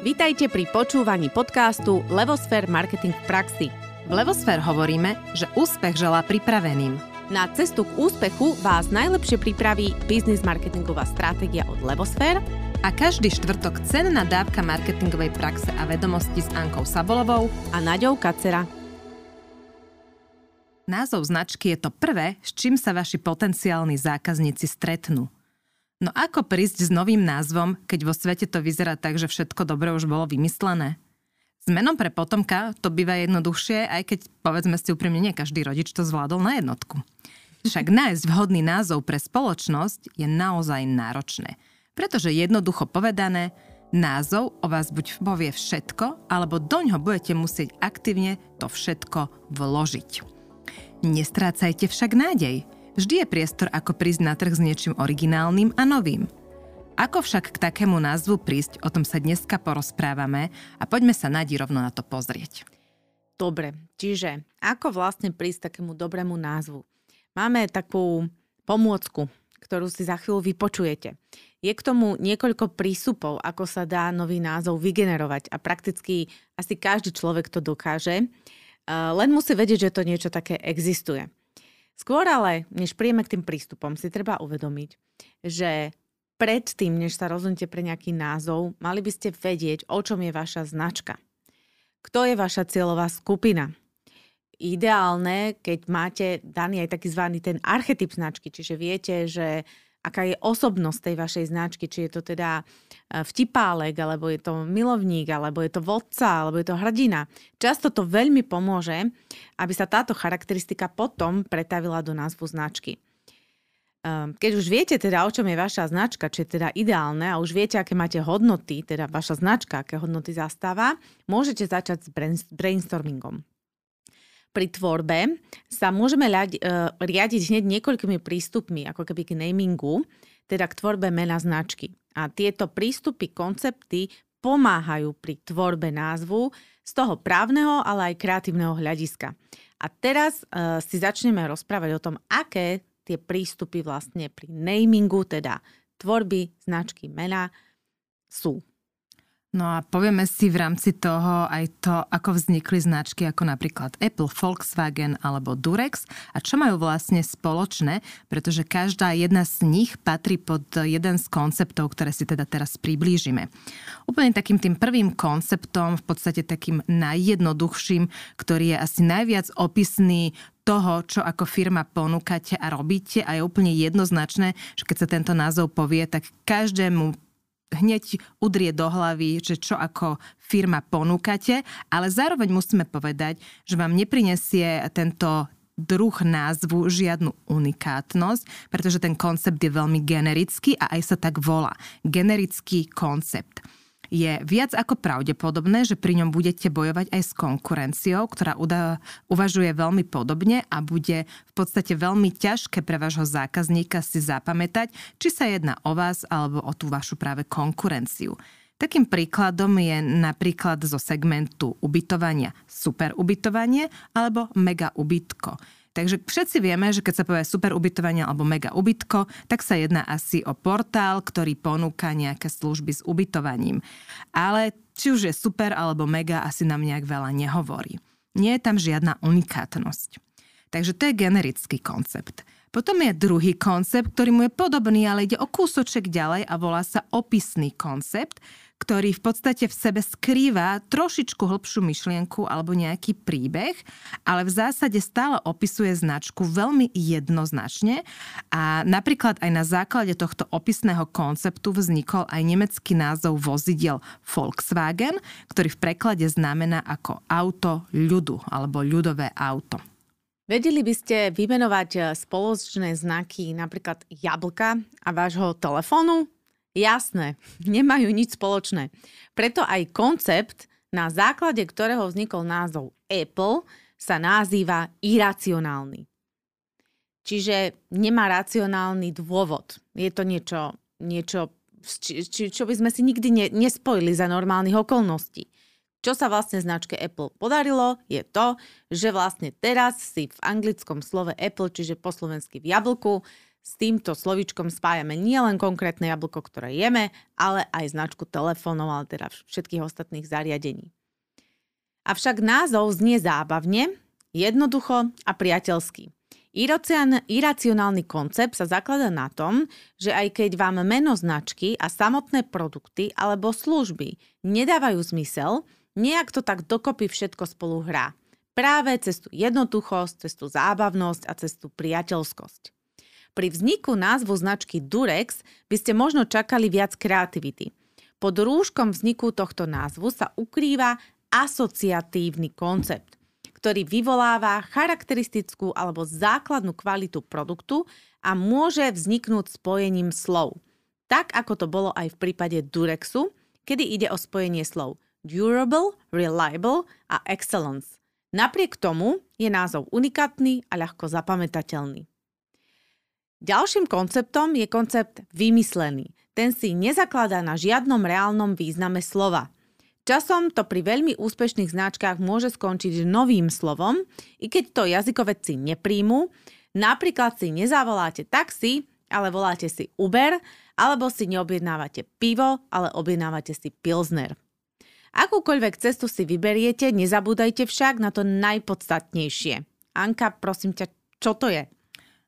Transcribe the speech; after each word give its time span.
Vítajte 0.00 0.48
pri 0.48 0.64
počúvaní 0.64 1.28
podcastu 1.28 2.00
Levosfér 2.08 2.64
Marketing 2.72 3.12
v 3.12 3.24
praxi. 3.28 3.68
V 4.08 4.12
Levosfér 4.16 4.56
hovoríme, 4.64 5.12
že 5.36 5.44
úspech 5.52 5.92
želá 5.92 6.24
pripraveným. 6.24 6.96
Na 7.28 7.44
cestu 7.52 7.84
k 7.84 8.08
úspechu 8.08 8.56
vás 8.64 8.88
najlepšie 8.88 9.36
pripraví 9.36 9.92
biznis 10.08 10.40
marketingová 10.40 11.04
stratégia 11.04 11.68
od 11.68 11.84
Levosfér 11.84 12.40
a 12.80 12.88
každý 12.88 13.28
štvrtok 13.28 13.84
cenná 13.84 14.24
dávka 14.24 14.64
marketingovej 14.64 15.36
praxe 15.36 15.68
a 15.76 15.84
vedomosti 15.84 16.40
s 16.40 16.48
Ankou 16.56 16.88
Sabolovou 16.88 17.52
a 17.68 17.84
Naďou 17.84 18.16
Kacera. 18.16 18.64
Názov 20.88 21.28
značky 21.28 21.76
je 21.76 21.78
to 21.84 21.92
prvé, 21.92 22.40
s 22.40 22.56
čím 22.56 22.80
sa 22.80 22.96
vaši 22.96 23.20
potenciálni 23.20 24.00
zákazníci 24.00 24.64
stretnú– 24.64 25.28
No 26.00 26.08
ako 26.16 26.48
prísť 26.48 26.88
s 26.88 26.90
novým 26.90 27.20
názvom, 27.20 27.76
keď 27.84 28.00
vo 28.08 28.16
svete 28.16 28.48
to 28.48 28.64
vyzerá 28.64 28.96
tak, 28.96 29.20
že 29.20 29.28
všetko 29.28 29.68
dobre 29.68 29.92
už 29.92 30.08
bolo 30.08 30.24
vymyslené? 30.24 30.96
S 31.60 31.68
menom 31.68 32.00
pre 32.00 32.08
potomka 32.08 32.72
to 32.80 32.88
býva 32.88 33.20
jednoduchšie, 33.20 33.84
aj 33.84 34.02
keď 34.08 34.20
povedzme 34.40 34.80
si 34.80 34.96
úprimne, 34.96 35.20
nie 35.20 35.36
každý 35.36 35.60
rodič 35.60 35.92
to 35.92 36.00
zvládol 36.00 36.40
na 36.40 36.56
jednotku. 36.56 37.04
Však 37.68 37.92
nájsť 38.00 38.24
vhodný 38.24 38.64
názov 38.64 39.04
pre 39.04 39.20
spoločnosť 39.20 40.16
je 40.16 40.24
naozaj 40.24 40.88
náročné. 40.88 41.60
Pretože 41.92 42.32
jednoducho 42.32 42.88
povedané, 42.88 43.52
názov 43.92 44.56
o 44.64 44.66
vás 44.72 44.88
buď 44.88 45.20
povie 45.20 45.52
všetko, 45.52 46.32
alebo 46.32 46.56
doň 46.56 46.96
ho 46.96 46.98
budete 47.02 47.36
musieť 47.36 47.76
aktívne 47.84 48.40
to 48.56 48.72
všetko 48.72 49.52
vložiť. 49.52 50.24
Nestrácajte 51.04 51.92
však 51.92 52.16
nádej– 52.16 52.64
Vždy 53.00 53.24
je 53.24 53.32
priestor, 53.32 53.72
ako 53.72 53.96
prísť 53.96 54.20
na 54.20 54.36
trh 54.36 54.52
s 54.52 54.60
niečím 54.60 54.92
originálnym 54.92 55.72
a 55.72 55.88
novým. 55.88 56.28
Ako 57.00 57.24
však 57.24 57.56
k 57.56 57.56
takému 57.56 57.96
názvu 57.96 58.36
prísť, 58.36 58.76
o 58.84 58.92
tom 58.92 59.08
sa 59.08 59.16
dneska 59.16 59.56
porozprávame 59.56 60.52
a 60.76 60.84
poďme 60.84 61.16
sa 61.16 61.32
nadi 61.32 61.56
rovno 61.56 61.80
na 61.80 61.88
to 61.88 62.04
pozrieť. 62.04 62.68
Dobre, 63.40 63.72
čiže 63.96 64.44
ako 64.60 64.92
vlastne 64.92 65.32
prísť 65.32 65.72
takému 65.72 65.96
dobrému 65.96 66.36
názvu? 66.36 66.84
Máme 67.32 67.64
takú 67.72 68.28
pomôcku, 68.68 69.32
ktorú 69.64 69.88
si 69.88 70.04
za 70.04 70.20
chvíľu 70.20 70.52
vypočujete. 70.52 71.16
Je 71.64 71.72
k 71.72 71.80
tomu 71.80 72.20
niekoľko 72.20 72.76
prísupov, 72.76 73.40
ako 73.40 73.64
sa 73.64 73.88
dá 73.88 74.12
nový 74.12 74.44
názov 74.44 74.76
vygenerovať 74.76 75.48
a 75.48 75.56
prakticky 75.56 76.28
asi 76.52 76.76
každý 76.76 77.16
človek 77.16 77.48
to 77.48 77.64
dokáže. 77.64 78.28
Len 78.92 79.30
musí 79.32 79.56
vedieť, 79.56 79.88
že 79.88 79.94
to 79.96 80.04
niečo 80.04 80.28
také 80.28 80.60
existuje. 80.60 81.32
Skôr 82.00 82.24
ale, 82.24 82.64
než 82.72 82.96
príjeme 82.96 83.20
k 83.20 83.36
tým 83.36 83.44
prístupom, 83.44 83.92
si 83.92 84.08
treba 84.08 84.40
uvedomiť, 84.40 84.90
že 85.44 85.92
predtým, 86.40 86.96
než 86.96 87.20
sa 87.20 87.28
rozhodnete 87.28 87.68
pre 87.68 87.84
nejaký 87.84 88.16
názov, 88.16 88.72
mali 88.80 89.04
by 89.04 89.12
ste 89.12 89.36
vedieť, 89.36 89.84
o 89.92 90.00
čom 90.00 90.24
je 90.24 90.32
vaša 90.32 90.64
značka. 90.72 91.20
Kto 92.00 92.24
je 92.24 92.40
vaša 92.40 92.64
cieľová 92.64 93.04
skupina? 93.12 93.68
Ideálne, 94.56 95.60
keď 95.60 95.80
máte 95.92 96.26
daný 96.40 96.88
aj 96.88 96.96
taký 96.96 97.12
zvaný 97.12 97.44
ten 97.44 97.60
archetyp 97.60 98.16
značky, 98.16 98.48
čiže 98.48 98.80
viete, 98.80 99.28
že 99.28 99.68
aká 100.00 100.24
je 100.24 100.36
osobnosť 100.40 101.00
tej 101.12 101.14
vašej 101.16 101.44
značky, 101.52 101.84
či 101.84 102.08
je 102.08 102.10
to 102.16 102.20
teda 102.24 102.60
e, 102.60 102.62
vtipálek, 103.20 103.92
alebo 104.00 104.32
je 104.32 104.40
to 104.40 104.64
milovník, 104.64 105.28
alebo 105.28 105.60
je 105.60 105.70
to 105.72 105.84
vodca, 105.84 106.44
alebo 106.44 106.56
je 106.56 106.66
to 106.72 106.76
hrdina. 106.80 107.28
Často 107.60 107.92
to 107.92 108.08
veľmi 108.08 108.40
pomôže, 108.44 109.12
aby 109.60 109.72
sa 109.76 109.84
táto 109.84 110.16
charakteristika 110.16 110.88
potom 110.88 111.44
pretavila 111.44 112.00
do 112.00 112.16
názvu 112.16 112.48
značky. 112.48 112.96
Ehm, 114.00 114.32
keď 114.40 114.52
už 114.56 114.66
viete 114.72 114.96
teda, 114.96 115.28
o 115.28 115.30
čom 115.30 115.44
je 115.44 115.60
vaša 115.60 115.92
značka, 115.92 116.32
čo 116.32 116.48
je 116.48 116.56
teda 116.56 116.72
ideálne 116.72 117.28
a 117.28 117.36
už 117.36 117.52
viete, 117.52 117.76
aké 117.76 117.92
máte 117.92 118.16
hodnoty, 118.24 118.80
teda 118.80 119.04
vaša 119.04 119.36
značka, 119.36 119.84
aké 119.84 120.00
hodnoty 120.00 120.32
zastáva, 120.32 120.96
môžete 121.28 121.68
začať 121.68 122.08
s 122.08 122.48
brainstormingom 122.56 123.44
pri 124.50 124.66
tvorbe 124.70 125.38
sa 125.70 125.94
môžeme 125.94 126.26
uh, 126.26 126.48
riadiť 126.98 127.42
hneď 127.54 127.64
niekoľkými 127.78 128.18
prístupmi, 128.18 128.86
ako 128.90 129.06
keby 129.06 129.22
k 129.22 129.38
namingu, 129.38 130.02
teda 130.50 130.66
k 130.66 130.76
tvorbe 130.78 131.08
mena 131.14 131.38
značky. 131.38 131.94
A 132.18 132.26
tieto 132.26 132.66
prístupy, 132.66 133.30
koncepty 133.30 134.10
pomáhajú 134.42 135.14
pri 135.14 135.38
tvorbe 135.46 135.94
názvu 135.94 136.50
z 136.82 136.90
toho 136.90 137.20
právneho, 137.20 137.86
ale 137.86 138.12
aj 138.12 138.20
kreatívneho 138.20 138.74
hľadiska. 138.74 139.30
A 139.80 139.86
teraz 139.88 140.42
uh, 140.50 140.82
si 140.82 140.98
začneme 140.98 141.46
rozprávať 141.46 141.90
o 141.96 142.02
tom, 142.02 142.16
aké 142.26 142.82
tie 143.06 143.16
prístupy 143.16 143.86
vlastne 143.86 144.28
pri 144.28 144.50
namingu, 144.50 145.24
teda 145.24 145.62
tvorby 145.98 146.50
značky 146.62 147.06
mena 147.06 147.48
sú. 148.26 148.62
No 149.50 149.66
a 149.66 149.82
povieme 149.82 150.30
si 150.30 150.46
v 150.46 150.62
rámci 150.62 150.94
toho 150.94 151.50
aj 151.50 151.82
to, 151.82 152.06
ako 152.06 152.38
vznikli 152.38 152.78
značky 152.78 153.26
ako 153.26 153.50
napríklad 153.50 153.98
Apple, 153.98 154.30
Volkswagen 154.30 155.18
alebo 155.26 155.58
Durex 155.58 156.06
a 156.30 156.38
čo 156.38 156.54
majú 156.54 156.78
vlastne 156.78 157.18
spoločné, 157.18 157.98
pretože 158.30 158.62
každá 158.62 159.10
jedna 159.10 159.42
z 159.42 159.66
nich 159.66 159.98
patrí 160.06 160.38
pod 160.38 160.70
jeden 160.78 161.18
z 161.18 161.26
konceptov, 161.26 161.98
ktoré 161.98 162.14
si 162.14 162.30
teda 162.30 162.46
teraz 162.46 162.78
priblížime. 162.78 163.50
Úplne 164.06 164.30
takým 164.30 164.62
tým 164.62 164.78
prvým 164.78 165.18
konceptom, 165.18 165.98
v 165.98 166.04
podstate 166.06 166.46
takým 166.46 166.86
najjednoduchším, 166.86 168.06
ktorý 168.38 168.78
je 168.78 168.78
asi 168.78 169.02
najviac 169.02 169.50
opisný 169.58 170.30
toho, 170.62 171.02
čo 171.02 171.26
ako 171.26 171.42
firma 171.42 171.82
ponúkate 171.82 172.54
a 172.54 172.70
robíte 172.70 173.26
a 173.26 173.34
je 173.34 173.42
úplne 173.42 173.74
jednoznačné, 173.74 174.54
že 174.78 174.86
keď 174.86 174.96
sa 175.02 175.10
tento 175.10 175.34
názov 175.34 175.74
povie, 175.74 176.06
tak 176.06 176.22
každému 176.46 177.29
hneď 177.70 178.18
udrie 178.42 178.74
do 178.74 178.90
hlavy, 178.90 179.40
že 179.40 179.56
čo 179.56 179.78
ako 179.78 180.18
firma 180.36 180.82
ponúkate, 180.82 181.62
ale 181.88 182.06
zároveň 182.10 182.50
musíme 182.50 182.84
povedať, 182.84 183.38
že 183.64 183.78
vám 183.78 183.94
neprinesie 183.94 184.82
tento 184.90 185.46
druh 185.80 186.12
názvu 186.12 186.92
žiadnu 186.92 187.32
unikátnosť, 187.48 188.68
pretože 188.68 189.00
ten 189.00 189.16
koncept 189.16 189.56
je 189.56 189.72
veľmi 189.72 190.04
generický 190.04 190.76
a 190.76 190.92
aj 190.98 191.14
sa 191.14 191.16
tak 191.16 191.40
volá. 191.40 191.72
Generický 192.04 192.84
koncept 192.92 193.64
je 194.10 194.42
viac 194.42 194.74
ako 194.74 194.98
pravdepodobné, 194.98 195.86
že 195.86 195.94
pri 195.94 196.18
ňom 196.20 196.34
budete 196.34 196.66
bojovať 196.66 197.14
aj 197.14 197.22
s 197.22 197.32
konkurenciou, 197.32 198.26
ktorá 198.26 198.58
uvažuje 199.30 199.70
veľmi 199.70 200.02
podobne 200.04 200.66
a 200.66 200.82
bude 200.82 201.24
v 201.24 201.52
podstate 201.54 201.94
veľmi 201.94 202.34
ťažké 202.34 202.82
pre 202.82 202.98
vášho 202.98 203.24
zákazníka 203.24 204.02
si 204.02 204.18
zapamätať, 204.18 204.90
či 205.22 205.28
sa 205.30 205.46
jedná 205.46 205.78
o 205.86 205.94
vás 205.94 206.26
alebo 206.26 206.58
o 206.60 206.72
tú 206.74 206.90
vašu 206.90 207.14
práve 207.14 207.46
konkurenciu. 207.46 208.34
Takým 208.80 209.04
príkladom 209.04 209.76
je 209.76 210.00
napríklad 210.00 210.80
zo 210.88 210.96
segmentu 210.96 211.76
ubytovania 211.84 212.50
super 212.64 213.12
ubytovanie 213.12 213.92
alebo 214.16 214.48
mega 214.56 214.88
ubytko. 214.96 215.79
Takže 215.90 216.22
všetci 216.22 216.62
vieme, 216.62 216.94
že 216.94 217.02
keď 217.02 217.14
sa 217.18 217.26
povie 217.26 217.42
super 217.42 217.74
ubytovanie 217.74 218.22
alebo 218.22 218.46
mega 218.46 218.70
ubytko, 218.70 219.26
tak 219.50 219.66
sa 219.66 219.74
jedná 219.74 220.06
asi 220.06 220.38
o 220.46 220.54
portál, 220.54 221.18
ktorý 221.18 221.58
ponúka 221.58 222.14
nejaké 222.14 222.46
služby 222.46 222.92
s 222.94 223.02
ubytovaním. 223.02 223.82
Ale 224.30 224.70
či 224.94 225.10
už 225.10 225.26
je 225.26 225.34
super 225.34 225.74
alebo 225.74 226.06
mega, 226.06 226.46
asi 226.46 226.62
nám 226.62 226.86
nejak 226.86 227.10
veľa 227.10 227.34
nehovorí. 227.34 227.98
Nie 228.38 228.54
je 228.56 228.62
tam 228.62 228.78
žiadna 228.78 229.18
unikátnosť. 229.18 230.22
Takže 230.70 230.94
to 230.94 231.10
je 231.10 231.18
generický 231.18 231.82
koncept. 231.82 232.46
Potom 232.70 233.02
je 233.02 233.10
druhý 233.10 233.58
koncept, 233.58 234.14
ktorý 234.14 234.30
mu 234.30 234.42
je 234.46 234.52
podobný, 234.54 235.02
ale 235.10 235.26
ide 235.26 235.34
o 235.34 235.50
kúsoček 235.50 236.06
ďalej 236.06 236.46
a 236.46 236.54
volá 236.54 236.86
sa 236.86 237.02
opisný 237.10 237.74
koncept, 237.74 238.38
ktorý 238.80 239.12
v 239.12 239.20
podstate 239.20 239.68
v 239.68 239.74
sebe 239.76 240.00
skrýva 240.00 240.80
trošičku 240.88 241.44
hlbšiu 241.44 241.84
myšlienku 241.84 242.48
alebo 242.48 242.72
nejaký 242.72 243.12
príbeh, 243.12 243.76
ale 244.24 244.48
v 244.48 244.50
zásade 244.56 244.96
stále 245.04 245.36
opisuje 245.44 245.92
značku 245.92 246.48
veľmi 246.48 246.88
jednoznačne 246.96 248.02
a 248.48 248.80
napríklad 248.88 249.36
aj 249.44 249.50
na 249.52 249.62
základe 249.68 250.16
tohto 250.16 250.48
opisného 250.48 251.04
konceptu 251.12 251.76
vznikol 251.76 252.24
aj 252.32 252.40
nemecký 252.40 252.96
názov 252.96 253.36
vozidiel 253.44 254.00
Volkswagen, 254.24 255.20
ktorý 255.52 255.68
v 255.68 255.80
preklade 255.80 256.24
znamená 256.24 256.80
ako 256.80 257.20
auto 257.28 257.84
ľudu 257.92 258.40
alebo 258.48 258.80
ľudové 258.80 259.28
auto. 259.36 259.76
Vedeli 260.50 260.82
by 260.82 260.94
ste 260.96 261.30
vymenovať 261.30 262.16
spoločné 262.18 262.98
znaky 262.98 263.54
napríklad 263.54 264.02
jablka 264.10 264.82
a 264.82 265.08
vášho 265.14 265.54
telefónu? 265.54 266.26
Jasné, 266.74 267.38
nemajú 267.66 268.08
nič 268.10 268.38
spoločné. 268.38 268.94
Preto 269.34 269.66
aj 269.66 269.90
koncept, 269.90 270.70
na 270.90 271.10
základe 271.10 271.62
ktorého 271.62 272.06
vznikol 272.06 272.42
názov 272.42 272.94
Apple, 273.06 273.62
sa 274.00 274.16
nazýva 274.16 274.88
iracionálny. 275.04 276.08
Čiže 277.20 277.76
nemá 277.92 278.32
racionálny 278.32 279.12
dôvod. 279.12 279.76
Je 279.92 280.08
to 280.08 280.24
niečo, 280.24 280.72
niečo 281.04 281.52
či, 281.84 282.24
či, 282.24 282.42
čo 282.52 282.68
by 282.68 282.74
sme 282.76 282.90
si 282.92 283.00
nikdy 283.04 283.28
ne, 283.32 283.46
nespojili 283.52 284.12
za 284.12 284.28
normálnych 284.28 284.76
okolností. 284.76 285.48
Čo 286.00 286.16
sa 286.16 286.32
vlastne 286.32 286.64
značke 286.64 286.96
Apple 286.96 287.28
podarilo, 287.36 288.00
je 288.08 288.24
to, 288.24 288.56
že 288.88 289.12
vlastne 289.12 289.52
teraz 289.52 290.00
si 290.00 290.32
v 290.32 290.38
anglickom 290.40 291.04
slove 291.04 291.36
Apple, 291.36 291.68
čiže 291.68 292.00
po 292.00 292.08
slovensky 292.08 292.56
v 292.56 292.72
jablku, 292.72 293.20
s 293.60 293.76
týmto 293.76 294.16
slovičkom 294.16 294.72
spájame 294.72 295.14
nielen 295.14 295.60
konkrétne 295.60 296.08
jablko, 296.10 296.40
ktoré 296.42 296.72
jeme, 296.74 297.12
ale 297.36 297.68
aj 297.70 297.92
značku 297.92 298.24
telefónov, 298.24 298.88
ale 298.88 299.06
teda 299.06 299.28
všetkých 299.46 299.84
ostatných 299.84 300.26
zariadení. 300.26 300.90
Avšak 302.08 302.40
názov 302.40 302.96
znie 302.96 303.20
zábavne, 303.20 303.94
jednoducho 304.32 305.12
a 305.12 305.32
priateľsky. 305.36 306.08
Iracionálny 307.30 308.10
koncept 308.10 308.58
sa 308.58 308.66
zaklada 308.66 309.06
na 309.06 309.30
tom, 309.30 309.70
že 309.94 310.10
aj 310.10 310.34
keď 310.34 310.50
vám 310.58 310.82
meno 310.82 311.14
značky 311.14 311.78
a 311.78 311.86
samotné 311.86 312.50
produkty 312.50 313.14
alebo 313.14 313.54
služby 313.54 314.18
nedávajú 314.42 314.98
zmysel, 315.14 315.62
nejak 315.94 316.34
to 316.34 316.42
tak 316.42 316.66
dokopy 316.66 317.06
všetko 317.06 317.46
spolu 317.46 317.86
hrá. 317.86 318.18
Práve 318.50 318.98
cez 318.98 319.22
tú 319.22 319.30
jednoduchosť, 319.30 320.26
cez 320.26 320.34
tú 320.34 320.50
zábavnosť 320.50 321.30
a 321.30 321.32
cez 321.38 321.54
tú 321.54 321.70
priateľskosť. 321.70 322.74
Pri 323.34 323.48
vzniku 323.48 323.94
názvu 323.94 324.34
značky 324.34 324.82
Durex 324.82 325.46
by 325.70 325.76
ste 325.78 325.92
možno 325.94 326.26
čakali 326.26 326.66
viac 326.66 326.98
kreativity. 326.98 327.70
Pod 328.20 328.36
rúškom 328.36 328.92
vzniku 328.92 329.32
tohto 329.32 329.64
názvu 329.64 330.12
sa 330.12 330.34
ukrýva 330.36 331.00
asociatívny 331.30 332.52
koncept 332.52 333.20
ktorý 333.60 333.84
vyvoláva 333.84 334.64
charakteristickú 334.72 335.76
alebo 335.76 336.00
základnú 336.00 336.72
kvalitu 336.72 337.20
produktu 337.20 337.84
a 338.24 338.32
môže 338.32 338.88
vzniknúť 338.88 339.60
spojením 339.60 340.16
slov. 340.16 340.56
Tak 341.12 341.36
ako 341.36 341.52
to 341.60 341.66
bolo 341.68 341.90
aj 341.92 342.16
v 342.16 342.20
prípade 342.24 342.56
Durexu, 342.64 343.36
kedy 343.68 343.84
ide 343.84 344.08
o 344.08 344.16
spojenie 344.16 344.64
slov 344.64 344.96
durable, 345.20 345.92
reliable 346.16 346.88
a 347.12 347.20
excellence. 347.28 348.00
Napriek 348.32 348.80
tomu 348.80 349.20
je 349.36 349.52
názov 349.52 349.84
unikátny 349.92 350.64
a 350.72 350.80
ľahko 350.80 351.12
zapamätateľný. 351.12 352.08
Ďalším 353.40 353.88
konceptom 353.88 354.52
je 354.52 354.68
koncept 354.68 355.24
vymyslený. 355.32 356.12
Ten 356.36 356.52
si 356.52 356.76
nezakladá 356.76 357.40
na 357.40 357.56
žiadnom 357.56 358.00
reálnom 358.04 358.52
význame 358.56 359.00
slova– 359.00 359.48
Časom 360.10 360.48
to 360.50 360.64
pri 360.64 360.82
veľmi 360.82 361.14
úspešných 361.20 361.70
značkách 361.70 362.18
môže 362.18 362.50
skončiť 362.50 363.06
novým 363.06 363.52
slovom, 363.52 364.00
i 364.40 364.48
keď 364.48 364.64
to 364.74 364.82
jazykovedci 364.88 365.54
nepríjmu. 365.54 366.32
Napríklad 366.74 367.38
si 367.38 367.54
nezavoláte 367.54 368.26
taxi, 368.26 368.90
ale 369.06 369.30
voláte 369.30 369.70
si 369.70 369.94
Uber, 370.00 370.42
alebo 370.74 371.12
si 371.14 371.30
neobjednávate 371.30 372.10
pivo, 372.18 372.58
ale 372.74 372.90
objednávate 372.90 373.54
si 373.54 373.68
Pilsner. 373.70 374.34
Akúkoľvek 375.14 375.78
cestu 375.78 376.10
si 376.10 376.26
vyberiete, 376.26 376.90
nezabúdajte 376.90 377.70
však 377.70 378.02
na 378.02 378.10
to 378.10 378.26
najpodstatnejšie. 378.26 379.62
Anka, 379.94 380.34
prosím 380.42 380.74
ťa, 380.74 380.90
čo 381.22 381.38
to 381.38 381.54
je? 381.54 381.70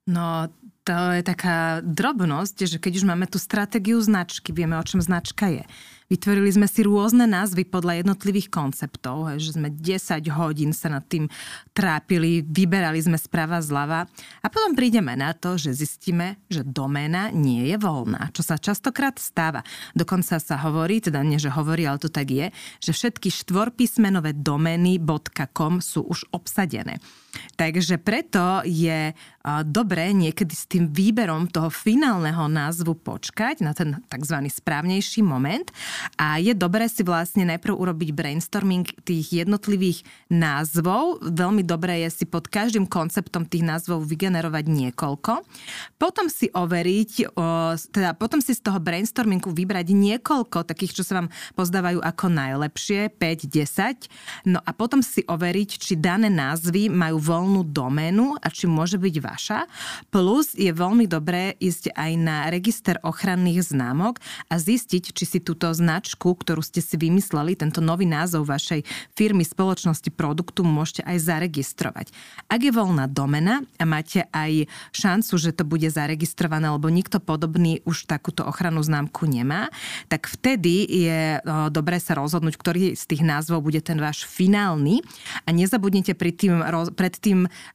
No, 0.06 0.50
to 0.82 0.94
je 1.14 1.22
taká 1.22 1.78
drobnosť, 1.80 2.66
že 2.66 2.76
keď 2.82 2.92
už 2.98 3.04
máme 3.06 3.30
tú 3.30 3.38
stratégiu 3.38 4.02
značky, 4.02 4.50
vieme, 4.50 4.74
o 4.74 4.84
čom 4.84 4.98
značka 4.98 5.46
je. 5.46 5.64
Vytvorili 6.12 6.52
sme 6.52 6.68
si 6.68 6.84
rôzne 6.84 7.24
názvy 7.24 7.64
podľa 7.64 8.04
jednotlivých 8.04 8.52
konceptov, 8.52 9.32
že 9.40 9.56
sme 9.56 9.72
10 9.72 10.20
hodín 10.36 10.76
sa 10.76 10.92
nad 10.92 11.00
tým 11.08 11.24
trápili, 11.72 12.44
vyberali 12.44 13.00
sme 13.00 13.16
sprava 13.16 13.64
zľava 13.64 14.04
a 14.44 14.46
potom 14.52 14.76
prídeme 14.76 15.16
na 15.16 15.32
to, 15.32 15.56
že 15.56 15.72
zistíme, 15.72 16.36
že 16.52 16.68
doména 16.68 17.32
nie 17.32 17.64
je 17.64 17.80
voľná, 17.80 18.28
čo 18.36 18.44
sa 18.44 18.60
častokrát 18.60 19.16
stáva. 19.16 19.64
Dokonca 19.96 20.36
sa 20.36 20.60
hovorí, 20.60 21.00
teda 21.00 21.24
nie, 21.24 21.40
že 21.40 21.48
hovorí, 21.48 21.88
ale 21.88 21.96
to 21.96 22.12
tak 22.12 22.28
je, 22.28 22.52
že 22.84 22.92
všetky 22.92 23.32
štvorpísmenové 23.32 24.36
domény 24.36 25.00
.com 25.56 25.80
sú 25.80 26.04
už 26.04 26.28
obsadené. 26.28 27.00
Takže 27.56 27.96
preto 27.96 28.60
je 28.68 29.16
dobré 29.64 30.12
niekedy 30.12 30.52
s 30.52 30.68
tým 30.68 30.92
výberom 30.92 31.48
toho 31.48 31.72
finálneho 31.72 32.44
názvu 32.52 33.00
počkať 33.00 33.64
na 33.64 33.72
ten 33.72 34.04
tzv. 34.12 34.36
správnejší 34.52 35.24
moment 35.24 35.72
a 36.18 36.38
je 36.38 36.54
dobré 36.54 36.86
si 36.88 37.02
vlastne 37.02 37.46
najprv 37.48 37.74
urobiť 37.74 38.10
brainstorming 38.14 38.86
tých 39.02 39.44
jednotlivých 39.44 40.04
názvov. 40.30 41.22
Veľmi 41.22 41.62
dobré 41.62 42.04
je 42.06 42.22
si 42.22 42.24
pod 42.24 42.46
každým 42.46 42.86
konceptom 42.86 43.46
tých 43.48 43.64
názvov 43.66 44.04
vygenerovať 44.06 44.64
niekoľko. 44.68 45.42
Potom 45.98 46.26
si 46.30 46.50
overiť, 46.52 47.34
teda 47.94 48.14
potom 48.16 48.42
si 48.42 48.54
z 48.54 48.62
toho 48.62 48.78
brainstormingu 48.78 49.50
vybrať 49.50 49.92
niekoľko 49.92 50.64
takých, 50.66 51.00
čo 51.00 51.02
sa 51.06 51.22
vám 51.22 51.28
pozdávajú 51.54 52.02
ako 52.02 52.26
najlepšie, 52.30 53.12
5-10. 53.16 54.08
No 54.48 54.58
a 54.62 54.70
potom 54.74 55.00
si 55.00 55.22
overiť, 55.26 55.70
či 55.78 55.94
dané 55.98 56.28
názvy 56.28 56.90
majú 56.90 57.18
voľnú 57.22 57.62
doménu 57.66 58.36
a 58.38 58.46
či 58.50 58.66
môže 58.66 58.98
byť 58.98 59.14
vaša. 59.22 59.58
Plus 60.10 60.54
je 60.58 60.70
veľmi 60.70 61.06
dobré 61.06 61.54
ísť 61.58 61.94
aj 61.94 62.12
na 62.18 62.50
register 62.50 62.98
ochranných 63.02 63.72
známok 63.72 64.18
a 64.50 64.58
zistiť, 64.58 65.14
či 65.14 65.24
si 65.24 65.38
túto 65.38 65.70
značku, 65.82 66.38
ktorú 66.38 66.62
ste 66.62 66.78
si 66.78 66.94
vymysleli, 66.94 67.58
tento 67.58 67.82
nový 67.82 68.06
názov 68.06 68.46
vašej 68.46 68.86
firmy, 69.18 69.42
spoločnosti, 69.42 70.14
produktu 70.14 70.62
môžete 70.62 71.02
aj 71.02 71.18
zaregistrovať. 71.26 72.14
Ak 72.46 72.62
je 72.62 72.70
voľná 72.70 73.10
domena 73.10 73.66
a 73.82 73.84
máte 73.84 74.30
aj 74.30 74.70
šancu, 74.94 75.34
že 75.42 75.50
to 75.50 75.66
bude 75.66 75.90
zaregistrované, 75.90 76.70
lebo 76.70 76.86
nikto 76.86 77.18
podobný 77.18 77.82
už 77.82 78.06
takúto 78.06 78.46
ochrannú 78.46 78.78
známku 78.78 79.26
nemá, 79.26 79.66
tak 80.06 80.30
vtedy 80.30 80.86
je 80.86 81.42
dobré 81.74 81.98
sa 81.98 82.14
rozhodnúť, 82.14 82.54
ktorý 82.54 82.94
z 82.94 83.04
tých 83.10 83.26
názvov 83.26 83.66
bude 83.66 83.82
ten 83.82 83.98
váš 83.98 84.22
finálny 84.22 85.02
a 85.42 85.50
nezabudnite 85.50 86.14
pri 86.14 86.30
tým, 86.30 86.62
pred 86.94 87.18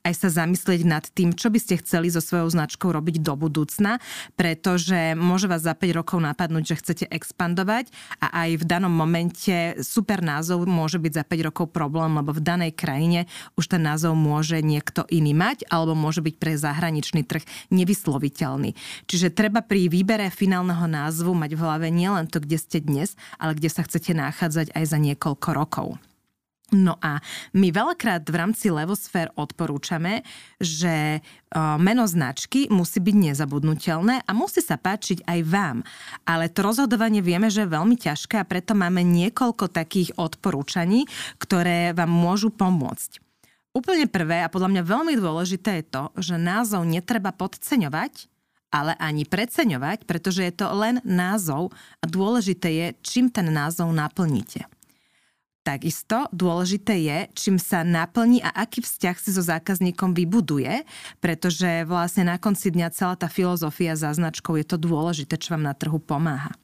aj 0.07 0.13
sa 0.13 0.29
zamyslieť 0.31 0.81
nad 0.87 1.03
tým, 1.11 1.35
čo 1.35 1.51
by 1.51 1.59
ste 1.59 1.81
chceli 1.83 2.07
so 2.07 2.23
svojou 2.23 2.47
značkou 2.47 2.87
robiť 2.87 3.19
do 3.19 3.33
budúcna, 3.35 3.99
pretože 4.37 5.17
môže 5.17 5.49
vás 5.49 5.65
za 5.65 5.73
5 5.73 5.97
rokov 5.97 6.21
napadnúť, 6.21 6.63
že 6.63 6.79
chcete 6.79 7.05
expandovať 7.09 7.89
a 8.19 8.47
aj 8.47 8.61
v 8.61 8.67
danom 8.67 8.91
momente 8.91 9.77
super 9.85 10.25
názov 10.25 10.65
môže 10.65 10.97
byť 10.97 11.13
za 11.13 11.23
5 11.23 11.47
rokov 11.47 11.65
problém, 11.71 12.17
lebo 12.17 12.33
v 12.33 12.41
danej 12.41 12.71
krajine 12.73 13.29
už 13.55 13.71
ten 13.71 13.83
názov 13.83 14.17
môže 14.17 14.59
niekto 14.61 15.05
iný 15.07 15.37
mať 15.37 15.67
alebo 15.69 15.93
môže 15.93 16.25
byť 16.25 16.35
pre 16.37 16.57
zahraničný 16.57 17.21
trh 17.23 17.43
nevysloviteľný. 17.69 18.73
Čiže 19.05 19.33
treba 19.33 19.61
pri 19.61 19.87
výbere 19.87 20.27
finálneho 20.33 20.85
názvu 20.89 21.37
mať 21.37 21.51
v 21.53 21.61
hlave 21.61 21.87
nielen 21.93 22.25
to, 22.27 22.41
kde 22.41 22.57
ste 22.57 22.81
dnes, 22.83 23.13
ale 23.37 23.53
kde 23.53 23.69
sa 23.69 23.85
chcete 23.85 24.17
nachádzať 24.17 24.73
aj 24.73 24.83
za 24.85 24.97
niekoľko 24.97 25.49
rokov. 25.53 25.87
No 26.67 26.99
a 26.99 27.23
my 27.55 27.71
veľakrát 27.71 28.27
v 28.27 28.35
rámci 28.43 28.67
Levosfér 28.67 29.31
odporúčame, 29.39 30.27
že 30.59 31.23
meno 31.79 32.03
značky 32.03 32.67
musí 32.67 32.99
byť 32.99 33.15
nezabudnutelné 33.15 34.27
a 34.27 34.31
musí 34.35 34.59
sa 34.59 34.75
páčiť 34.75 35.23
aj 35.23 35.39
vám. 35.47 35.77
Ale 36.27 36.51
to 36.51 36.67
rozhodovanie 36.67 37.23
vieme, 37.23 37.47
že 37.47 37.63
je 37.63 37.71
veľmi 37.71 37.95
ťažké 37.95 38.43
a 38.43 38.49
preto 38.49 38.75
máme 38.75 38.99
niekoľko 38.99 39.71
takých 39.71 40.11
odporúčaní, 40.19 41.07
ktoré 41.39 41.95
vám 41.95 42.11
môžu 42.11 42.51
pomôcť. 42.51 43.23
Úplne 43.71 44.11
prvé 44.11 44.43
a 44.43 44.51
podľa 44.51 44.67
mňa 44.75 44.83
veľmi 44.83 45.13
dôležité 45.15 45.79
je 45.79 45.85
to, 45.87 46.03
že 46.19 46.35
názov 46.35 46.83
netreba 46.83 47.31
podceňovať, 47.31 48.27
ale 48.75 48.91
ani 48.99 49.23
preceňovať, 49.23 50.03
pretože 50.03 50.43
je 50.43 50.51
to 50.51 50.67
len 50.75 50.99
názov 51.07 51.71
a 52.03 52.05
dôležité 52.11 52.67
je, 52.75 52.87
čím 53.07 53.31
ten 53.31 53.47
názov 53.47 53.87
naplníte. 53.95 54.67
Takisto 55.67 56.31
dôležité 56.31 56.95
je, 56.95 57.17
čím 57.35 57.59
sa 57.59 57.83
naplní 57.83 58.39
a 58.39 58.55
aký 58.55 58.79
vzťah 58.79 59.15
si 59.19 59.35
so 59.35 59.43
zákazníkom 59.43 60.15
vybuduje, 60.15 60.87
pretože 61.19 61.83
vlastne 61.83 62.23
na 62.23 62.39
konci 62.39 62.71
dňa 62.71 62.87
celá 62.95 63.19
tá 63.19 63.27
filozofia 63.27 63.91
za 63.99 64.15
značkou 64.15 64.55
je 64.55 64.63
to 64.63 64.79
dôležité, 64.79 65.35
čo 65.35 65.59
vám 65.59 65.67
na 65.67 65.75
trhu 65.75 65.99
pomáha. 65.99 66.55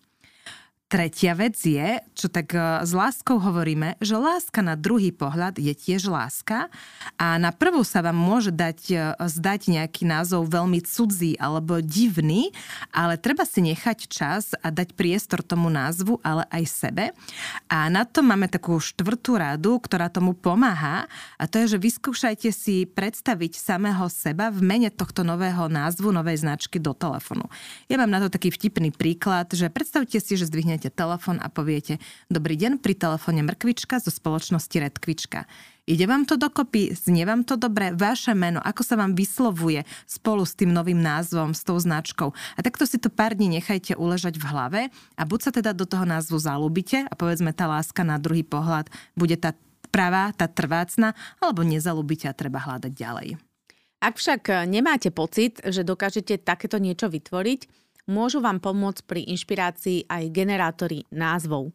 Tretia 0.93 1.33
vec 1.33 1.57
je, 1.57 2.05
čo 2.13 2.29
tak 2.29 2.53
e, 2.53 2.85
s 2.85 2.93
láskou 2.93 3.41
hovoríme, 3.41 3.97
že 3.97 4.13
láska 4.13 4.62
na 4.62 4.77
druhý 4.77 5.09
pohľad 5.09 5.57
je 5.57 5.73
tiež 5.73 6.05
láska 6.05 6.69
a 7.17 7.41
na 7.41 7.50
prvú 7.50 7.81
sa 7.81 8.05
vám 8.05 8.13
môže 8.13 8.53
dať, 8.53 8.79
e, 8.93 8.97
zdať 9.17 9.73
nejaký 9.73 10.05
názov 10.05 10.53
veľmi 10.53 10.85
cudzí 10.85 11.33
alebo 11.41 11.81
divný, 11.81 12.53
ale 12.93 13.17
treba 13.17 13.41
si 13.41 13.65
nechať 13.65 14.05
čas 14.05 14.53
a 14.62 14.69
dať 14.69 14.93
priestor 14.93 15.41
tomu 15.41 15.73
názvu, 15.73 16.21
ale 16.21 16.45
aj 16.53 16.63
sebe. 16.69 17.09
A 17.73 17.89
na 17.89 18.05
to 18.05 18.21
máme 18.21 18.45
takú 18.45 18.77
štvrtú 18.77 19.41
radu, 19.41 19.81
ktorá 19.81 20.13
tomu 20.13 20.38
pomáha 20.38 21.09
a 21.41 21.50
to 21.50 21.57
je, 21.65 21.73
že 21.73 21.81
vyskúšajte 21.81 22.53
si 22.53 22.85
predstaviť 22.85 23.57
samého 23.57 24.05
seba 24.13 24.53
v 24.53 24.62
mene 24.62 24.93
tohto 24.93 25.25
nového 25.25 25.73
názvu, 25.73 26.13
novej 26.13 26.45
značky 26.45 26.77
do 26.77 26.93
telefonu. 26.93 27.50
Ja 27.89 27.97
mám 27.97 28.13
na 28.13 28.21
to 28.21 28.29
taký 28.29 28.53
vtipný 28.53 28.93
príklad, 28.93 29.50
že 29.50 29.73
predstavte 29.73 30.21
si, 30.21 30.38
že 30.38 30.45
zdvihnete 30.45 30.83
zoberiete 30.84 31.00
telefon 31.00 31.40
a 31.40 31.48
poviete 31.48 31.94
Dobrý 32.28 32.60
deň, 32.60 32.84
pri 32.84 33.00
telefóne 33.00 33.40
Mrkvička 33.48 34.04
zo 34.04 34.12
spoločnosti 34.12 34.75
Redkvička. 34.75 35.48
Ide 35.88 36.08
vám 36.08 36.28
to 36.28 36.36
dokopy? 36.36 36.92
Znie 36.92 37.24
vám 37.24 37.48
to 37.48 37.56
dobre? 37.56 37.96
Vaše 37.96 38.36
meno, 38.36 38.60
ako 38.60 38.84
sa 38.84 39.00
vám 39.00 39.16
vyslovuje 39.16 39.88
spolu 40.04 40.44
s 40.44 40.56
tým 40.56 40.75
novým 40.75 41.00
názvom, 41.00 41.56
s 41.56 41.63
tou 41.63 41.80
značkou? 41.80 42.32
A 42.32 42.60
takto 42.60 42.84
si 42.84 43.00
to 43.00 43.08
pár 43.08 43.36
dní 43.36 43.60
nechajte 43.60 43.96
uležať 43.96 44.36
v 44.40 44.48
hlave 44.48 44.82
a 45.16 45.22
buď 45.24 45.40
sa 45.40 45.52
teda 45.56 45.72
do 45.72 45.88
toho 45.88 46.04
názvu 46.04 46.36
zalúbite 46.40 47.08
a 47.08 47.13
povedzme 47.16 47.56
tá 47.56 47.68
láska 47.68 48.04
na 48.04 48.20
druhý 48.20 48.44
pohľad 48.44 48.92
bude 49.16 49.40
tá 49.40 49.56
pravá, 49.88 50.36
tá 50.36 50.52
trvácna, 50.52 51.16
alebo 51.40 51.63
nezalúbite 51.63 52.28
a 52.28 52.36
treba 52.36 52.60
hľadať 52.60 52.92
ďalej. 52.92 53.40
Ak 54.04 54.20
však 54.20 54.68
nemáte 54.68 55.16
pocit, 55.16 55.63
že 55.63 55.88
dokážete 55.88 56.44
takéto 56.44 56.75
niečo 56.75 57.08
vytvoriť, 57.08 57.84
môžu 58.10 58.43
vám 58.43 58.60
pomôcť 58.60 59.01
pri 59.07 59.22
inšpirácii 59.31 60.07
aj 60.07 60.24
generátory 60.33 61.07
názvov. 61.12 61.72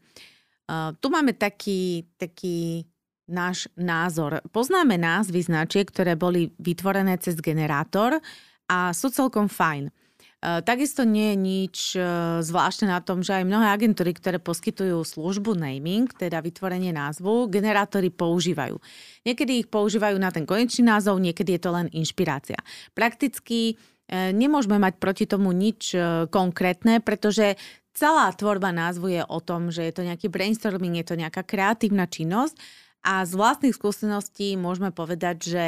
Uh, 0.69 0.93
tu 1.01 1.09
máme 1.09 1.33
taký, 1.33 2.05
taký 2.21 2.85
náš 3.29 3.69
názor. 3.77 4.41
Poznáme 4.53 4.97
názvy 4.97 5.45
značiek, 5.45 5.89
ktoré 5.89 6.17
boli 6.17 6.53
vytvorené 6.61 7.21
cez 7.21 7.37
generátor 7.41 8.21
a 8.69 8.93
sú 8.93 9.13
celkom 9.13 9.49
fajn. 9.49 9.93
Eh, 10.39 10.63
takisto 10.63 11.03
nie 11.03 11.35
je 11.35 11.37
nič 11.37 11.77
eh, 11.99 12.03
zvláštne 12.47 12.87
na 12.87 13.03
tom, 13.03 13.27
že 13.27 13.35
aj 13.35 13.43
mnohé 13.43 13.75
agentúry, 13.75 14.15
ktoré 14.15 14.39
poskytujú 14.39 15.03
službu 15.03 15.59
naming, 15.59 16.07
teda 16.15 16.39
vytvorenie 16.39 16.95
názvu, 16.95 17.51
generátory 17.51 18.15
používajú. 18.15 18.79
Niekedy 19.27 19.67
ich 19.67 19.69
používajú 19.69 20.15
na 20.15 20.31
ten 20.31 20.47
konečný 20.47 20.87
názov, 20.87 21.19
niekedy 21.19 21.59
je 21.59 21.63
to 21.67 21.75
len 21.75 21.91
inšpirácia. 21.91 22.55
Prakticky 22.95 23.75
nemôžeme 24.11 24.81
mať 24.81 24.97
proti 24.97 25.25
tomu 25.29 25.53
nič 25.53 25.93
konkrétne, 26.33 27.05
pretože 27.05 27.61
celá 27.93 28.33
tvorba 28.33 28.73
názvu 28.73 29.13
je 29.13 29.23
o 29.27 29.39
tom, 29.45 29.69
že 29.69 29.85
je 29.85 29.93
to 29.93 30.03
nejaký 30.07 30.33
brainstorming, 30.33 30.97
je 31.03 31.07
to 31.13 31.21
nejaká 31.21 31.45
kreatívna 31.45 32.09
činnosť 32.09 32.57
a 33.05 33.23
z 33.27 33.33
vlastných 33.37 33.77
skúseností 33.77 34.59
môžeme 34.59 34.91
povedať, 34.91 35.37
že 35.45 35.65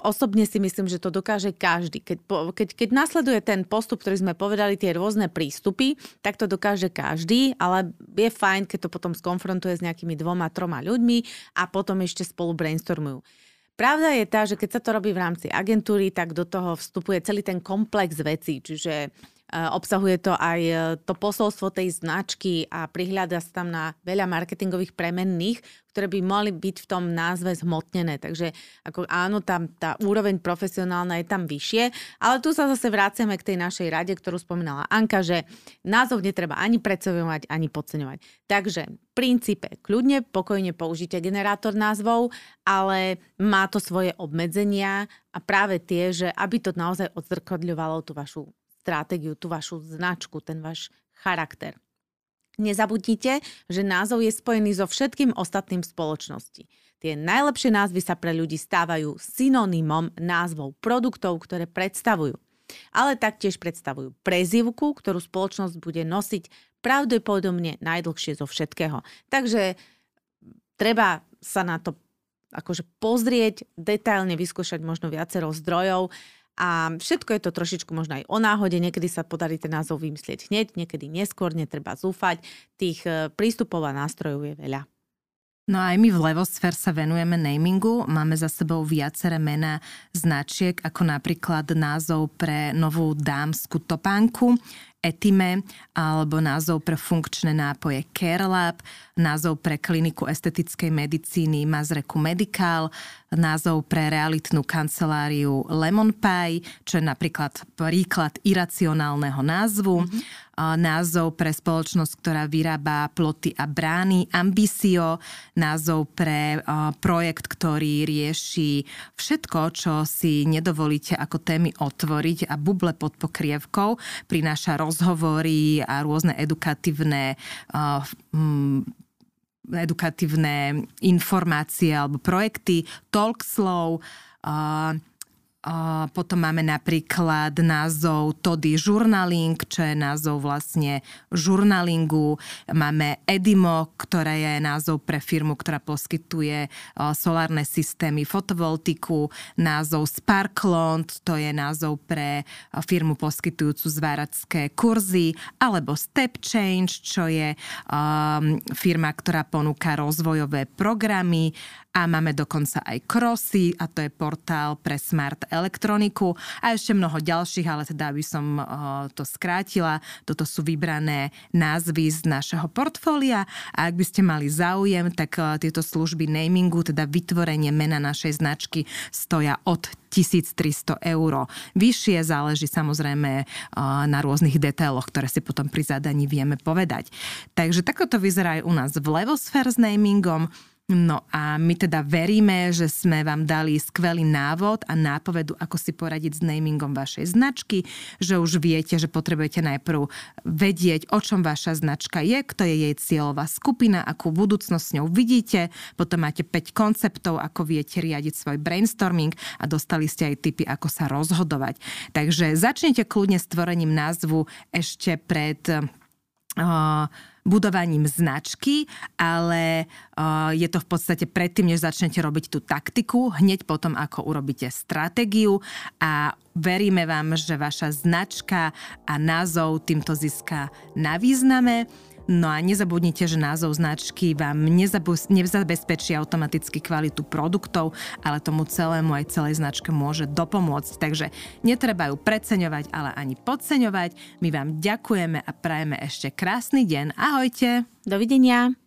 osobne 0.00 0.48
si 0.48 0.56
myslím, 0.56 0.88
že 0.88 0.96
to 0.96 1.12
dokáže 1.12 1.52
každý. 1.52 2.00
Keď, 2.00 2.24
keď, 2.56 2.68
keď 2.72 2.88
nasleduje 2.90 3.40
ten 3.44 3.68
postup, 3.68 4.00
ktorý 4.00 4.16
sme 4.16 4.32
povedali, 4.32 4.80
tie 4.80 4.96
rôzne 4.96 5.28
prístupy, 5.28 6.00
tak 6.24 6.40
to 6.40 6.48
dokáže 6.48 6.88
každý, 6.88 7.52
ale 7.60 7.92
je 8.16 8.32
fajn, 8.32 8.64
keď 8.64 8.88
to 8.88 8.92
potom 8.92 9.12
skonfrontuje 9.12 9.76
s 9.76 9.84
nejakými 9.84 10.16
dvoma, 10.16 10.48
troma 10.48 10.80
ľuďmi 10.80 11.18
a 11.60 11.68
potom 11.68 12.00
ešte 12.00 12.24
spolu 12.24 12.56
brainstormujú. 12.56 13.20
Pravda 13.80 14.12
je 14.12 14.28
tá, 14.28 14.44
že 14.44 14.60
keď 14.60 14.76
sa 14.76 14.80
to 14.84 14.92
robí 14.92 15.08
v 15.16 15.24
rámci 15.24 15.48
agentúry, 15.48 16.12
tak 16.12 16.36
do 16.36 16.44
toho 16.44 16.76
vstupuje 16.76 17.24
celý 17.24 17.40
ten 17.40 17.64
komplex 17.64 18.20
vecí, 18.20 18.60
čiže 18.60 19.08
obsahuje 19.50 20.22
to 20.22 20.32
aj 20.38 20.60
eh, 20.62 20.78
to 21.02 21.12
posolstvo 21.18 21.74
tej 21.74 21.90
značky 21.90 22.70
a 22.70 22.86
prihľada 22.86 23.42
sa 23.42 23.62
tam 23.62 23.68
na 23.74 23.98
veľa 24.06 24.30
marketingových 24.30 24.94
premenných, 24.94 25.58
ktoré 25.90 26.06
by 26.06 26.22
mohli 26.22 26.54
byť 26.54 26.76
v 26.86 26.88
tom 26.88 27.10
názve 27.10 27.50
zhmotnené. 27.58 28.22
Takže 28.22 28.54
ako 28.86 29.10
áno, 29.10 29.42
tam 29.42 29.66
tá 29.74 29.98
úroveň 29.98 30.38
profesionálna 30.38 31.18
je 31.18 31.26
tam 31.26 31.50
vyššie, 31.50 31.90
ale 32.22 32.38
tu 32.38 32.54
sa 32.54 32.70
zase 32.70 32.86
vraciame 32.94 33.34
k 33.34 33.52
tej 33.52 33.56
našej 33.58 33.88
rade, 33.90 34.14
ktorú 34.14 34.38
spomínala 34.38 34.86
Anka, 34.86 35.26
že 35.26 35.42
názov 35.82 36.22
netreba 36.22 36.54
ani 36.54 36.78
predstavovať, 36.78 37.50
ani 37.50 37.66
podceňovať. 37.66 38.18
Takže 38.46 38.82
v 38.86 39.10
princípe 39.18 39.82
kľudne, 39.82 40.22
pokojne 40.22 40.70
použite 40.70 41.18
generátor 41.18 41.74
názvov, 41.74 42.30
ale 42.62 43.18
má 43.42 43.66
to 43.66 43.82
svoje 43.82 44.14
obmedzenia 44.14 45.10
a 45.34 45.38
práve 45.42 45.82
tie, 45.82 46.14
že 46.14 46.28
aby 46.30 46.62
to 46.62 46.70
naozaj 46.70 47.10
odzrkodľovalo 47.18 48.06
tú 48.06 48.14
vašu 48.14 48.46
stratégiu, 48.80 49.36
tú 49.36 49.52
vašu 49.52 49.84
značku, 49.84 50.40
ten 50.40 50.64
váš 50.64 50.88
charakter. 51.20 51.76
Nezabudnite, 52.60 53.40
že 53.68 53.82
názov 53.84 54.24
je 54.24 54.32
spojený 54.32 54.76
so 54.76 54.88
všetkým 54.88 55.32
ostatným 55.36 55.80
spoločnosti. 55.80 56.68
Tie 57.00 57.12
najlepšie 57.16 57.72
názvy 57.72 58.00
sa 58.04 58.12
pre 58.12 58.36
ľudí 58.36 58.60
stávajú 58.60 59.16
synonymom 59.16 60.12
názvov 60.20 60.76
produktov, 60.84 61.40
ktoré 61.40 61.64
predstavujú. 61.64 62.36
Ale 62.92 63.16
taktiež 63.16 63.56
predstavujú 63.56 64.12
prezivku, 64.20 64.92
ktorú 64.92 65.18
spoločnosť 65.18 65.80
bude 65.80 66.04
nosiť 66.04 66.52
pravdepodobne 66.84 67.80
najdlhšie 67.80 68.36
zo 68.36 68.44
všetkého. 68.44 69.00
Takže 69.32 69.80
treba 70.76 71.24
sa 71.40 71.64
na 71.64 71.80
to 71.80 71.96
akože 72.50 72.82
pozrieť, 72.98 73.62
detailne 73.78 74.34
vyskúšať 74.34 74.82
možno 74.82 75.08
viacero 75.08 75.54
zdrojov 75.54 76.10
a 76.60 76.92
všetko 76.92 77.32
je 77.32 77.40
to 77.40 77.56
trošičku 77.56 77.96
možno 77.96 78.20
aj 78.20 78.28
o 78.28 78.36
náhode, 78.36 78.76
niekedy 78.76 79.08
sa 79.08 79.24
podarí 79.24 79.56
ten 79.56 79.72
názov 79.72 80.04
vymyslieť 80.04 80.52
hneď, 80.52 80.76
niekedy 80.76 81.08
neskôr, 81.08 81.56
netreba 81.56 81.96
zúfať. 81.96 82.44
Tých 82.76 83.00
e, 83.08 83.32
prístupov 83.32 83.80
a 83.88 83.96
nástrojov 83.96 84.44
je 84.44 84.54
veľa. 84.60 84.84
No 85.68 85.78
aj 85.78 86.00
my 86.00 86.08
v 86.08 86.22
Levosfér 86.32 86.72
sa 86.74 86.90
venujeme 86.90 87.36
namingu. 87.36 88.08
Máme 88.08 88.34
za 88.34 88.48
sebou 88.48 88.82
viaceré 88.82 89.36
mená 89.36 89.78
značiek, 90.10 90.80
ako 90.80 91.06
napríklad 91.06 91.76
názov 91.76 92.32
pre 92.34 92.72
novú 92.72 93.12
dámsku 93.14 93.78
topánku, 93.84 94.56
Etime, 95.00 95.64
alebo 95.96 96.44
názov 96.44 96.84
pre 96.84 96.92
funkčné 96.92 97.56
nápoje 97.56 98.04
CareLab, 98.12 98.84
názov 99.16 99.56
pre 99.64 99.80
kliniku 99.80 100.28
estetickej 100.28 100.92
medicíny 100.92 101.64
Mazreku 101.64 102.20
Medical, 102.20 102.92
názov 103.32 103.88
pre 103.88 104.12
realitnú 104.12 104.60
kanceláriu 104.60 105.64
Lemon 105.72 106.12
Pie, 106.12 106.60
čo 106.84 107.00
je 107.00 107.04
napríklad 107.08 107.64
príklad 107.80 108.36
iracionálneho 108.44 109.40
názvu. 109.40 110.04
Mm-hmm 110.04 110.49
názov 110.76 111.40
pre 111.40 111.54
spoločnosť, 111.54 112.12
ktorá 112.20 112.44
vyrába 112.44 113.08
ploty 113.16 113.56
a 113.56 113.64
brány, 113.64 114.28
Ambicio, 114.34 115.16
názov 115.56 116.12
pre 116.12 116.60
projekt, 117.00 117.48
ktorý 117.48 118.04
rieši 118.04 118.84
všetko, 119.16 119.60
čo 119.72 119.94
si 120.04 120.44
nedovolíte 120.44 121.16
ako 121.16 121.40
témy 121.40 121.70
otvoriť 121.76 122.52
a 122.52 122.60
buble 122.60 122.92
pod 122.92 123.16
pokrievkou, 123.16 123.96
prináša 124.28 124.76
rozhovory 124.76 125.80
a 125.80 126.04
rôzne 126.04 126.36
edukatívne 126.36 127.40
edukatívne 129.70 130.82
informácie 130.98 131.94
alebo 131.94 132.18
projekty, 132.18 132.82
talk 133.14 133.46
slow, 133.46 134.02
potom 136.16 136.40
máme 136.40 136.64
napríklad 136.64 137.52
názov 137.60 138.40
Tody 138.40 138.80
Journaling, 138.80 139.60
čo 139.68 139.84
je 139.84 139.92
názov 139.92 140.40
vlastne 140.40 141.04
žurnalingu. 141.28 142.40
Máme 142.72 143.20
Edimo, 143.28 143.92
ktoré 144.00 144.40
je 144.40 144.54
názov 144.64 145.04
pre 145.04 145.20
firmu, 145.20 145.52
ktorá 145.60 145.76
poskytuje 145.76 146.72
solárne 147.12 147.68
systémy, 147.68 148.24
fotovoltiku. 148.24 149.28
Názov 149.60 150.08
Sparklond, 150.08 151.20
to 151.28 151.36
je 151.36 151.52
názov 151.52 152.00
pre 152.08 152.48
firmu 152.88 153.20
poskytujúcu 153.20 153.84
zváracké 153.84 154.72
kurzy. 154.72 155.36
Alebo 155.60 155.92
Step 155.92 156.40
Change, 156.40 157.04
čo 157.04 157.28
je 157.28 157.52
um, 157.52 158.56
firma, 158.72 159.12
ktorá 159.12 159.44
ponúka 159.44 159.92
rozvojové 159.92 160.64
programy 160.64 161.52
a 161.90 162.06
máme 162.06 162.30
dokonca 162.38 162.86
aj 162.86 163.02
Crossy 163.10 163.74
a 163.74 163.90
to 163.90 164.06
je 164.06 164.14
portál 164.14 164.78
pre 164.78 164.94
smart 164.94 165.49
elektroniku 165.50 166.38
a 166.62 166.72
ešte 166.72 166.94
mnoho 166.94 167.18
ďalších, 167.18 167.66
ale 167.66 167.82
teda 167.84 168.14
by 168.14 168.24
som 168.24 168.62
to 169.12 169.26
skrátila. 169.26 169.98
Toto 170.24 170.46
sú 170.46 170.62
vybrané 170.62 171.34
názvy 171.50 172.08
z 172.08 172.30
našeho 172.30 172.70
portfólia 172.70 173.44
a 173.74 173.90
ak 173.90 173.94
by 173.98 174.04
ste 174.06 174.22
mali 174.22 174.46
záujem, 174.46 175.10
tak 175.10 175.36
tieto 175.58 175.82
služby 175.82 176.30
namingu, 176.30 176.86
teda 176.86 177.10
vytvorenie 177.10 177.74
mena 177.74 177.98
našej 177.98 178.38
značky 178.38 178.86
stoja 179.10 179.58
od 179.66 179.90
1300 180.10 180.98
eur. 181.06 181.46
Vyššie 181.78 182.18
záleží 182.26 182.66
samozrejme 182.66 183.46
na 184.06 184.18
rôznych 184.22 184.58
detailoch, 184.58 185.06
ktoré 185.06 185.30
si 185.30 185.38
potom 185.38 185.70
pri 185.70 185.86
zadaní 185.86 186.26
vieme 186.26 186.58
povedať. 186.58 187.10
Takže 187.54 187.86
takto 187.86 188.06
to 188.10 188.18
vyzerá 188.18 188.58
aj 188.58 188.66
u 188.66 188.72
nás 188.74 188.90
v 188.94 189.06
Levosfér 189.06 189.70
s 189.70 189.78
namingom. 189.78 190.50
No 190.90 191.22
a 191.30 191.54
my 191.54 191.78
teda 191.78 192.02
veríme, 192.02 192.74
že 192.74 192.90
sme 192.90 193.22
vám 193.22 193.46
dali 193.46 193.78
skvelý 193.78 194.26
návod 194.26 194.82
a 194.90 194.98
nápovedu, 194.98 195.54
ako 195.62 195.78
si 195.78 195.94
poradiť 195.94 196.42
s 196.42 196.42
namingom 196.42 196.98
vašej 196.98 197.30
značky, 197.30 197.86
že 198.18 198.42
už 198.42 198.58
viete, 198.58 198.98
že 198.98 199.06
potrebujete 199.06 199.62
najprv 199.62 200.10
vedieť, 200.42 201.06
o 201.14 201.22
čom 201.22 201.46
vaša 201.46 201.78
značka 201.78 202.26
je, 202.26 202.42
kto 202.42 202.66
je 202.66 202.74
jej 202.90 202.94
cieľová 202.98 203.46
skupina, 203.46 204.02
akú 204.02 204.34
budúcnosť 204.34 204.82
s 204.82 204.94
ňou 204.98 205.06
vidíte, 205.06 205.70
potom 205.94 206.26
máte 206.26 206.42
5 206.42 206.74
konceptov, 206.74 207.38
ako 207.38 207.70
viete 207.70 208.02
riadiť 208.02 208.34
svoj 208.34 208.58
brainstorming 208.58 209.30
a 209.62 209.70
dostali 209.70 210.10
ste 210.10 210.34
aj 210.34 210.42
tipy, 210.42 210.66
ako 210.66 210.90
sa 210.90 211.06
rozhodovať. 211.06 211.78
Takže 212.10 212.58
začnite 212.58 213.06
kľudne 213.06 213.38
s 213.38 213.46
tvorením 213.46 213.94
názvu 213.94 214.50
ešte 214.74 215.14
pred 215.22 215.62
budovaním 217.40 218.04
značky, 218.04 218.84
ale 219.16 219.88
je 220.52 220.68
to 220.68 220.78
v 220.80 220.86
podstate 220.86 221.24
predtým, 221.24 221.72
než 221.72 221.80
začnete 221.80 222.20
robiť 222.20 222.52
tú 222.52 222.60
taktiku, 222.60 223.32
hneď 223.32 223.64
potom, 223.64 223.96
ako 223.96 224.28
urobíte 224.28 224.68
stratégiu 224.68 225.64
a 226.04 226.36
veríme 226.52 227.08
vám, 227.08 227.32
že 227.40 227.56
vaša 227.56 227.96
značka 227.96 228.76
a 229.08 229.14
názov 229.16 229.88
týmto 229.88 230.12
získa 230.12 230.68
na 230.92 231.16
význame. 231.16 231.88
No 232.30 232.46
a 232.46 232.62
nezabudnite, 232.62 233.26
že 233.26 233.34
názov 233.34 233.74
značky 233.74 234.38
vám 234.38 234.62
nezabezpečí 234.62 236.14
automaticky 236.14 236.78
kvalitu 236.78 237.26
produktov, 237.26 237.90
ale 238.22 238.38
tomu 238.38 238.62
celému 238.62 239.18
aj 239.18 239.34
celej 239.34 239.58
značke 239.58 239.90
môže 239.90 240.30
dopomôcť. 240.30 240.94
Takže 240.94 241.34
netreba 241.66 242.06
ju 242.06 242.14
preceňovať, 242.14 242.94
ale 242.94 243.10
ani 243.18 243.34
podceňovať. 243.34 244.14
My 244.38 244.48
vám 244.54 244.78
ďakujeme 244.78 245.42
a 245.42 245.50
prajeme 245.50 245.98
ešte 245.98 246.30
krásny 246.30 246.86
deň. 246.86 247.18
Ahojte! 247.18 247.82
Dovidenia! 248.06 248.79